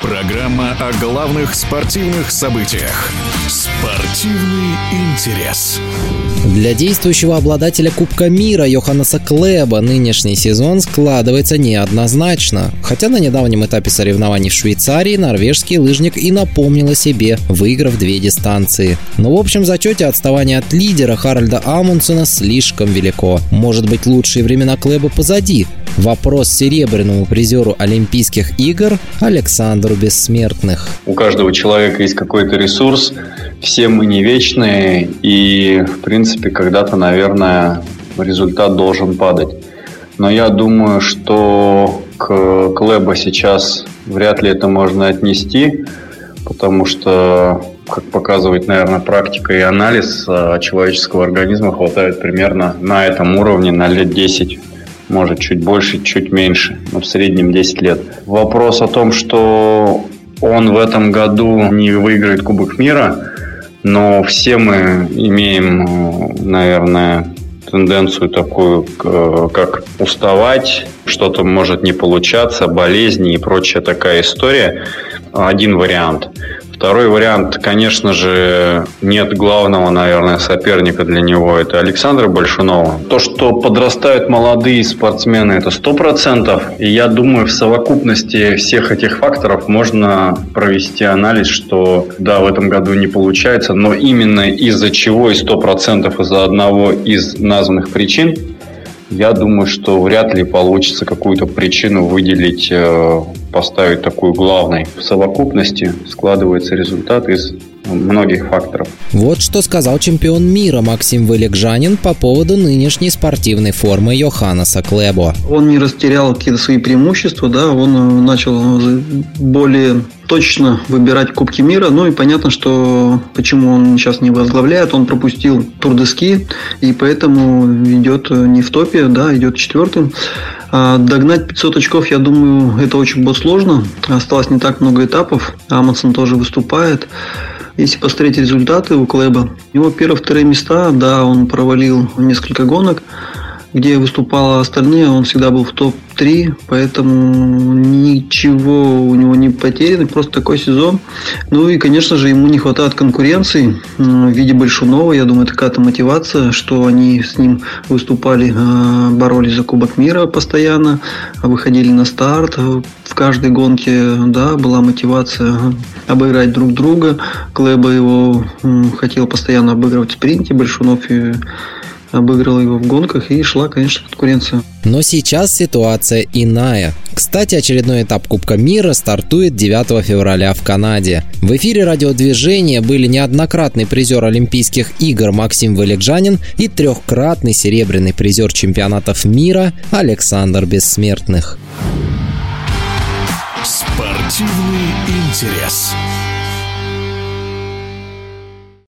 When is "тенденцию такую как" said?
67.70-69.84